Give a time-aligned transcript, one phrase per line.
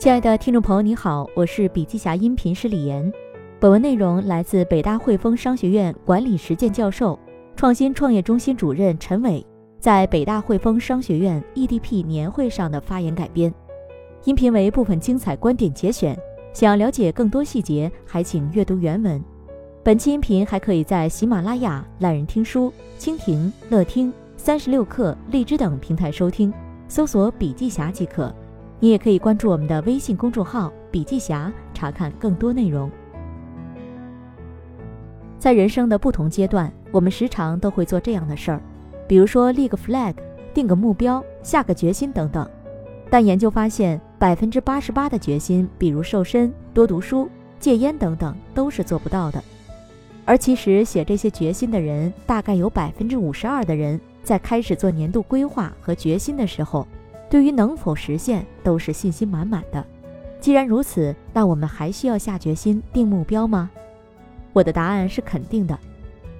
[0.00, 3.12] 亲爱的听众朋友，你好，我是笔记侠音频师李岩。
[3.60, 7.18] 本文内容来自北大汇丰商学院管理实践教授、
[7.54, 9.46] 创新创业中心主任陈伟
[9.78, 13.52] 在北大汇丰商学院 EDP 年会上的发言改编。
[14.24, 16.16] 音频为部分精彩观点节选，
[16.54, 19.22] 想了解更多细节，还请阅读原文。
[19.84, 26.50] 本期音频还可以在喜马拉雅、懒人听书、蜻蜓、乐听、三十六课、荔枝等平台收听，
[26.88, 28.34] 搜索“笔记侠”即可。
[28.82, 32.90] 你也可以关注我们的微信公众号“笔记侠”，查看更多内容。
[35.38, 38.60] 在人生的不同阶段，我们时常都会做这样的事儿，
[39.06, 40.14] 比如说立个 flag、
[40.54, 42.48] 定个目标、下个决心等等。
[43.10, 49.42] 但研究发现，百分之八十八的决心，比如瘦身、多读书、戒烟等等，都是做不到的。
[50.24, 56.86] 而其实写这些决心的人，大概有百分之五十二的人在开始做年度规划和决心的时候。
[57.30, 59.82] 对于能否实现，都是信心满满的。
[60.40, 63.70] 既然如此，那我们还需要下决心定目标吗？
[64.52, 65.78] 我的答案是肯定的。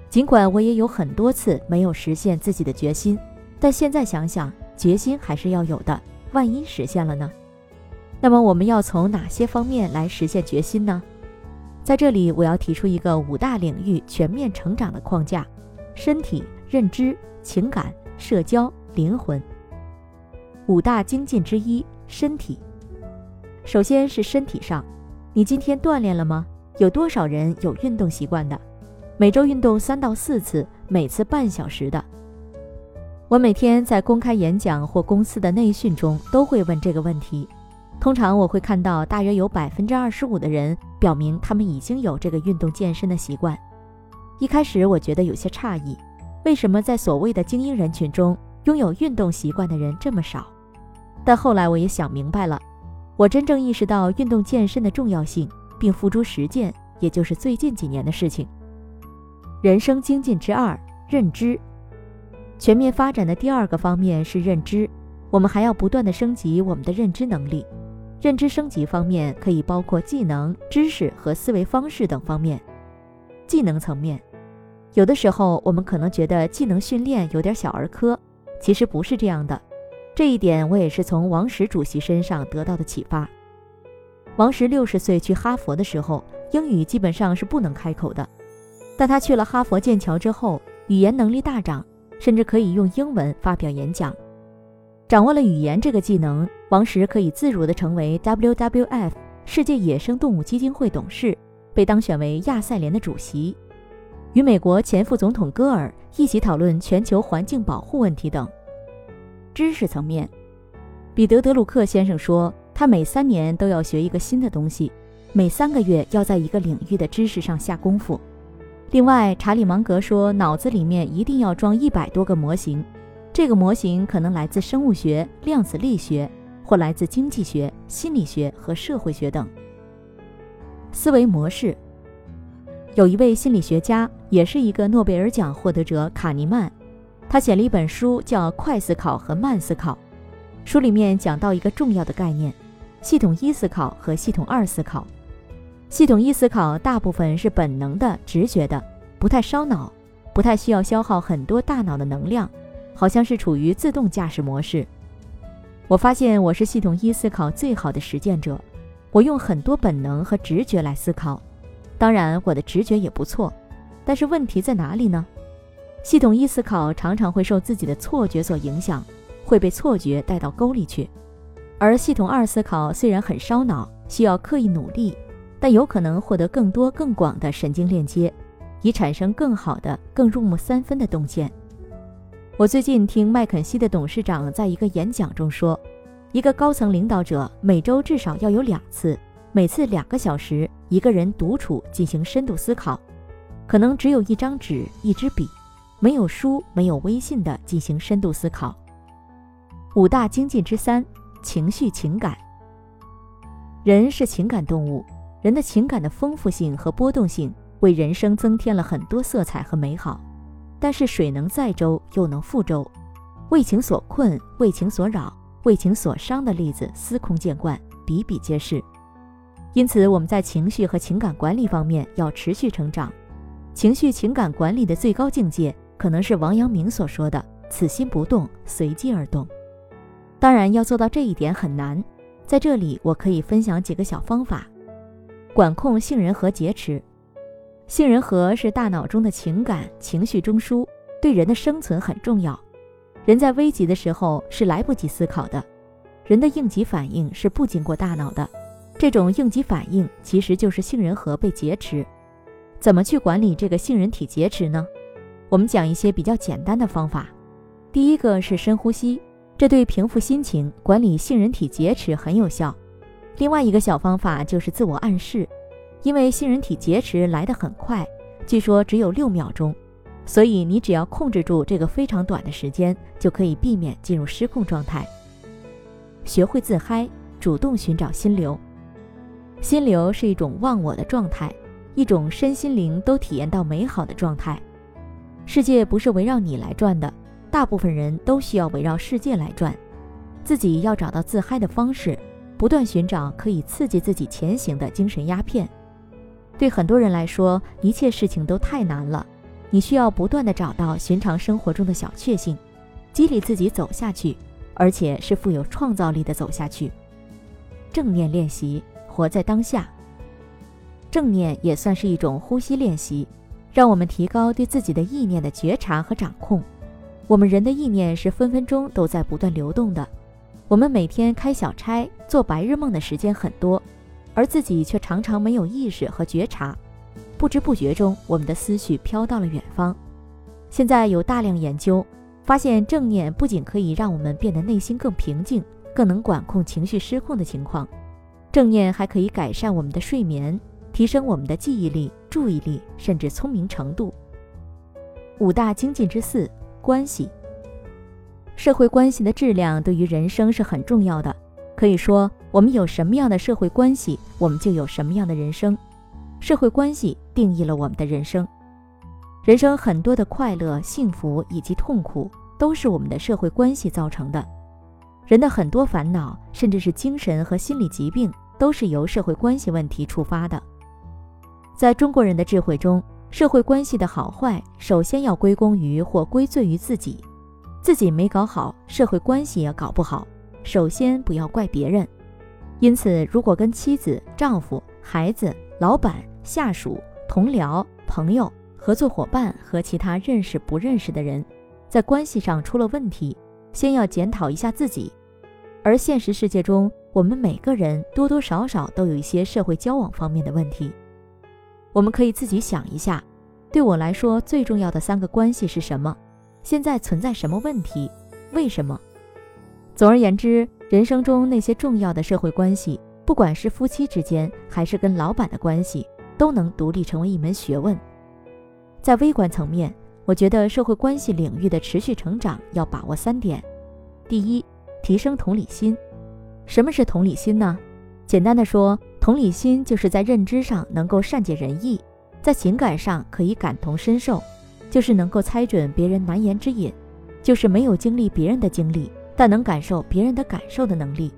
[0.09, 3.17] 尽管我也有很多次没有实现自己的决心，
[3.57, 5.97] 但现在想想，决心还是要有的。
[6.33, 7.31] 万一实现了呢？
[8.19, 11.01] 那么我们要从哪些方面来实现决心呢？
[11.83, 15.47] 在这里，我要提出一个五大领域全面成长的框架：
[15.95, 19.41] 身体、认知、情感、社交、灵魂。
[20.67, 22.59] 五大精进之一，身体。
[23.65, 24.83] 首先是身体上，
[25.33, 26.45] 你今天锻炼了吗？
[26.77, 28.59] 有多少人有运动习惯的？
[29.17, 32.03] 每周运动三到四次，每次半小时的。
[33.27, 37.47] 我每天在公开演讲或公司的内训中都会问这个问题。
[37.99, 43.57] 通常我会看到大约有百分之二十五的人表明他们已经有这个运动健身的习惯。
[44.39, 45.95] 一开始我觉得有些诧异，
[46.45, 48.35] 为什么在所谓的精英人群中？
[48.65, 50.45] 拥有运动习惯的人这么少，
[51.25, 52.59] 但后来我也想明白了，
[53.17, 58.47] 我真正意识到运动健身的重要性，并付诸实践，也就是最近几年的事情。
[59.61, 60.79] 人生精进之二，
[61.09, 61.59] 认知。
[62.59, 64.87] 全面发展的第二个方面是认知，
[65.31, 67.65] 我们还要不断的升级我们的认知能力。
[68.21, 72.61] 认知升级方面可以包括技能、知识和思维方式等方面。
[73.47, 74.21] 技能层面，
[74.93, 78.19] 有的时候我们可能觉得技能训练有点小儿科。
[78.61, 79.59] 其实不是这样的，
[80.15, 83.27] 这一点我也是从王石主席身上得到的启发。
[84.37, 88.27] 王石六十岁去哈佛的时候，英语基本上是不能开口的，
[88.95, 91.85] 但他去了哈佛剑桥之后，语言能力大涨，
[92.19, 94.15] 甚至可以用英文发表演讲。
[95.07, 99.11] 掌握了语言这个技能，王石可以自如地成为 WWF
[99.43, 101.37] 世界野生动物基金会董事，
[101.73, 103.57] 被当选为亚赛联的主席。
[104.33, 108.47] 与美国前副总统戈尔一起讨论全球环境保护问题等。
[109.53, 110.29] 知识层面，
[111.13, 114.89] 彼得·德鲁克先生说，他每三年都要学一个新的东西，
[115.33, 118.19] 每三个月要在一个领域的知识上下功夫。
[118.91, 122.81] 另外，查理·芒格说，脑子里面一定要装一百多个模型，
[123.33, 126.29] 这个模型可能来自生物学、量子力学，
[126.63, 129.45] 或来自经济学、心理学和社会学等。
[130.93, 131.75] 思维模式。
[132.95, 136.71] 有一位心理学家，也是一个诺贝尔奖获得者卡尼曼，
[137.29, 139.91] 他写了一本书叫《快思考和慢思考》。
[140.63, 142.53] 书里面讲到一个重要的概念：
[143.01, 145.05] 系统一思考和系统二思考。
[145.89, 148.81] 系统一思考大部分是本能的、直觉的，
[149.19, 149.91] 不太烧脑，
[150.33, 152.49] 不太需要消耗很多大脑的能量，
[152.95, 154.87] 好像是处于自动驾驶模式。
[155.89, 158.57] 我发现我是系统一思考最好的实践者，
[159.11, 161.41] 我用很多本能和直觉来思考。
[161.97, 163.51] 当然，我的直觉也不错，
[164.03, 165.25] 但是问题在哪里呢？
[166.03, 169.03] 系统一思考常常会受自己的错觉所影响，
[169.45, 171.07] 会被错觉带到沟里去；
[171.77, 175.15] 而系统二思考虽然很烧脑，需要刻意努力，
[175.59, 178.33] 但有可能获得更多更广的神经链接，
[178.81, 181.51] 以产生更好的、更入木三分的洞见。
[182.57, 185.79] 我最近听麦肯锡的董事长在一个演讲中说，
[186.31, 189.17] 一个高层领导者每周至少要有两次。
[189.51, 192.99] 每次两个小时，一个人独处进行深度思考，
[193.71, 195.47] 可能只有一张纸、一支笔，
[196.01, 198.75] 没有书、没有微信的进行深度思考。
[199.95, 201.05] 五大精进之三：
[201.41, 202.37] 情绪情感。
[203.85, 205.05] 人是情感动物，
[205.41, 210.19] 人的情感的丰富性和波动性为人生增添了很多色彩和美好。
[210.77, 212.85] 但是水能载舟，又能覆舟，
[213.51, 215.33] 为情所困、为情所扰、
[215.63, 218.83] 为情所伤的例子司空见惯，比比皆是。
[219.71, 223.09] 因此，我们在情绪和情感管理方面要持续成长。
[223.73, 229.47] 情绪情感管理的最高境界，可能是王阳明所说的“此心不动，随机而动”。
[230.39, 232.03] 当然，要做到这一点很难。
[232.45, 234.67] 在这里我可以分享几个小方法，
[235.53, 237.01] 管控杏仁核劫持。
[237.87, 240.85] 杏仁核是大脑中的情感情绪中枢，
[241.21, 242.59] 对人的生存很重要。
[243.25, 245.63] 人在危急的时候是来不及思考的，
[246.25, 248.49] 人的应急反应是不经过大脑的。
[248.97, 252.05] 这种应急反应其实就是杏仁核被劫持。
[252.81, 254.83] 怎么去管理这个杏仁体劫持呢？
[255.49, 257.29] 我们讲一些比较简单的方法。
[257.91, 259.21] 第一个是深呼吸，
[259.55, 262.75] 这对平复心情、管理杏仁体劫持很有效。
[263.37, 265.47] 另外一个小方法就是自我暗示，
[266.01, 268.03] 因为杏仁体劫持来得很快，
[268.47, 269.75] 据说只有六秒钟，
[270.25, 275.07] 所以你只要控制住这个非常短的时间，就可以避免进入失控状态。
[276.25, 277.07] 学会自嗨，
[277.39, 278.57] 主动寻找心流。
[279.61, 281.53] 心流是一种忘我的状态，
[281.95, 284.61] 一种身心灵都体验到美好的状态。
[285.45, 287.13] 世界不是围绕你来转的，
[287.49, 289.75] 大部分人都需要围绕世界来转。
[290.43, 292.17] 自己要找到自嗨的方式，
[292.57, 295.67] 不断寻找可以刺激自己前行的精神鸦片。
[296.57, 299.25] 对很多人来说，一切事情都太难了，
[299.69, 302.57] 你需要不断的找到寻常生活中的小确幸，
[303.13, 304.37] 激励自己走下去，
[304.73, 306.91] 而且是富有创造力的走下去。
[307.91, 308.81] 正念练习。
[309.13, 309.89] 活在当下，
[311.11, 313.27] 正念也算是一种呼吸练习，
[313.73, 316.63] 让我们提高对自己的意念的觉察和掌控。
[317.27, 320.07] 我们人的意念是分分钟都在不断流动的，
[320.69, 323.81] 我们每天开小差、做白日梦的时间很多，
[324.33, 326.73] 而自己却常常没有意识和觉察，
[327.37, 329.93] 不知不觉中，我们的思绪飘到了远方。
[330.69, 332.05] 现在有大量研究
[332.45, 335.61] 发现，正念不仅可以让我们变得内心更平静，
[335.93, 337.85] 更能管控情绪失控的情况。
[338.51, 340.59] 正念还可以改善我们的睡眠，
[340.93, 344.13] 提升我们的记忆力、注意力，甚至聪明程度。
[345.39, 346.49] 五大精进之四：
[346.81, 347.29] 关系。
[348.55, 351.35] 社会关系的质量对于人生是很重要的。
[351.75, 355.77] 可以说，我们有什么样的社会关系，我们就有什么样的人生。
[356.39, 358.47] 社会关系定义了我们的人生。
[359.43, 362.29] 人生很多的快乐、幸福以及痛苦，
[362.59, 364.45] 都是我们的社会关系造成的。
[365.25, 368.31] 人的很多烦恼，甚至是精神和心理疾病。
[368.59, 370.61] 都是由社会关系问题触发的。
[371.81, 373.01] 在中国人的智慧中，
[373.31, 377.17] 社会关系的好坏首先要归功于或归罪于自己，
[377.81, 380.27] 自己没搞好，社会关系也搞不好。
[380.61, 382.07] 首先不要怪别人。
[382.81, 391.43] 因此，如果跟妻子、丈夫、孩子、老板、下属、同僚、朋友、合作伙伴和其他认识不认识的人，
[391.89, 393.35] 在关系上出了问题，
[393.73, 395.11] 先要检讨一下自己。
[395.81, 400.91] 而现实世界中，我们每个人多多少少都有一些社会交往方面的问题，
[401.93, 403.23] 我们可以自己想一下，
[403.71, 406.15] 对我来说最重要的三个关系是什么？
[406.63, 408.09] 现在存在什么问题？
[408.53, 408.99] 为什么？
[409.95, 416.05] 总而言之，人生中那些重要的社会关系，不管是夫妻之间，还是跟老板的关系，
[416.37, 417.97] 都能独立成为一门学问。
[419.01, 419.93] 在微观层面，
[420.25, 423.63] 我觉得社会关系领域的持续成长要把握三点：
[424.29, 424.63] 第一，
[425.03, 425.97] 提升同理心。
[426.65, 427.77] 什么是同理心呢？
[428.25, 432.01] 简单的说，同理心就是在认知上能够善解人意，
[432.41, 434.41] 在情感上可以感同身受，
[434.89, 436.91] 就是能够猜准别人难言之隐，
[437.43, 441.31] 就是没有经历别人的经历，但能感受别人的感受的能力。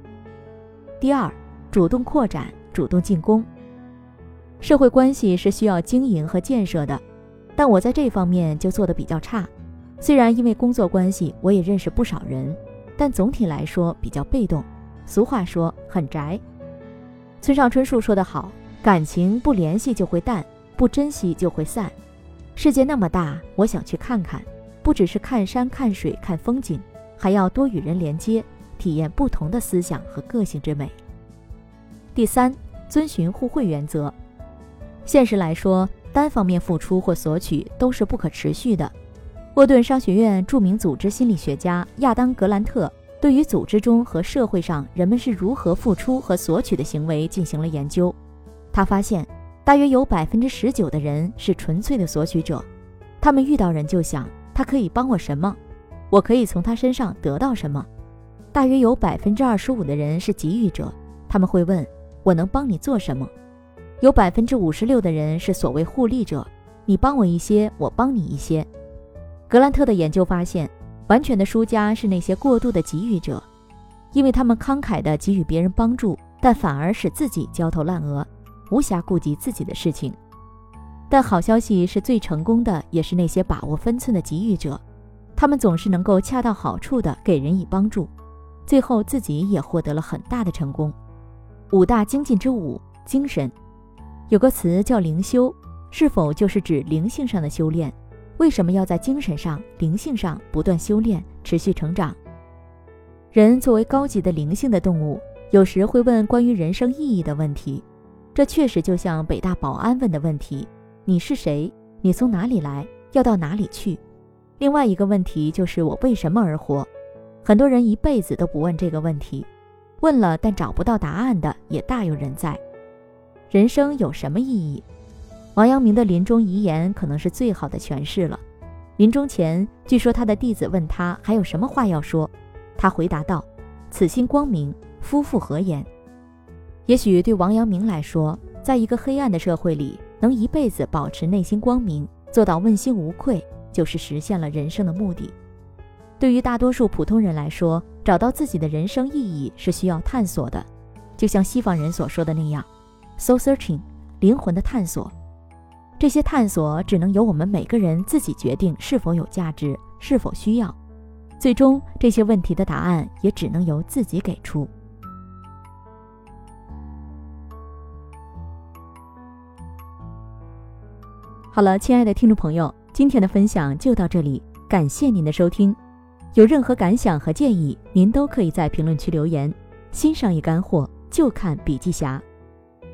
[0.97, 1.29] 第二，
[1.71, 3.43] 主动扩展，主动进攻。
[4.61, 6.97] 社会关系是需要经营和建设的，
[7.53, 9.45] 但我在这方面就做得比较差。
[9.99, 12.55] 虽然因为工作关系，我也认识不少人，
[12.95, 14.63] 但总体来说比较被动。
[15.05, 16.39] 俗话说很宅。
[17.43, 18.49] 村上春树说得好，
[18.81, 20.45] 感情不联系就会淡，
[20.77, 21.91] 不珍惜就会散。
[22.55, 24.41] 世界那么大，我想去看看，
[24.81, 26.79] 不只是看山看水看风景，
[27.17, 28.41] 还要多与人连接，
[28.77, 30.89] 体验不同的思想和个性之美。
[32.15, 32.55] 第三，
[32.87, 34.13] 遵循互惠原则。
[35.03, 38.89] 现实来说，单方面付出或索取都是不可持续的。
[39.55, 42.89] 沃顿商学院著名组织心理学家亚当·格兰特。
[43.23, 48.13] 对于组织中和社会上人们是如何付出和索取的行为进行了研究，
[48.69, 49.25] 他发现，
[49.63, 52.61] 大约有百分之十九的人是纯粹的索取者，
[53.21, 55.55] 他们遇到人就想他可以帮我什么，
[56.09, 57.85] 我可以从他身上得到什么。
[58.51, 60.93] 大约有百分之二十五的人是给予者，
[61.29, 61.87] 他们会问
[62.23, 63.25] 我能帮你做什么。
[64.01, 66.45] 有百分之五十六的人是所谓互利者，
[66.83, 68.67] 你帮我一些，我帮你一些。
[69.47, 70.69] 格兰特的研究发现。
[71.07, 73.41] 完全的输家是那些过度的给予者，
[74.13, 78.25] 因为他们慷慨地给予别人帮助，但反而使自己焦头烂额，
[78.71, 80.13] 无暇顾及自己的事情。
[81.09, 84.79] 但好消息是最成功的，也是那些把握分寸的给予者，
[85.35, 88.07] 他们总是能够恰到好处地给人以帮助，
[88.65, 90.91] 最后自己也获得了很大的成功。
[91.71, 93.51] 五大精进之五，精神。
[94.29, 95.53] 有个词叫灵修，
[95.91, 97.93] 是否就是指灵性上的修炼？
[98.37, 102.15] 为什么要在精神上、灵性上不断修炼、持续成长？
[103.31, 105.19] 人作为高级的灵性的动物，
[105.51, 107.83] 有时会问关于人生意义的问题。
[108.33, 110.67] 这确实就像北大保安问的问题：
[111.05, 111.71] 你是谁？
[112.01, 112.85] 你从哪里来？
[113.11, 113.97] 要到哪里去？
[114.57, 116.87] 另外一个问题就是我为什么而活？
[117.43, 119.45] 很多人一辈子都不问这个问题，
[119.99, 122.59] 问了但找不到答案的也大有人在。
[123.49, 124.83] 人生有什么意义？
[125.55, 128.39] 王阳明的临终遗言可能是最好的诠释了。
[128.97, 132.29] 临终前，据说他的弟子问他还有什么话要说，
[132.77, 133.43] 他回答道
[133.91, 135.85] ：“此心光明，夫复何言？”
[136.87, 145.31] 也许对王阳明来说，在一个黑暗的社会里，能一辈子保持内心光明，做到问心无愧，就是实现了人生的目的。
[146.19, 150.65] 对于大多数普通人来说，找到自己的人生意义是需要探索的，
[151.15, 152.63] 就像西方人所说的那样
[153.17, 153.79] ，soul searching，
[154.19, 155.11] 灵魂的探索。
[156.03, 160.75] 这些探索只能由我们每个人自己决定是否有价值，是否需要。
[161.39, 164.67] 最终，这些问题的答案也只能由自己给出。
[171.49, 175.73] 好了，亲爱的听众朋友，今天的分享就到这里，感谢您的收听。
[176.33, 179.49] 有任何感想和建议，您都可以在评论区留言。
[179.93, 182.21] 新商业干货就看笔记侠，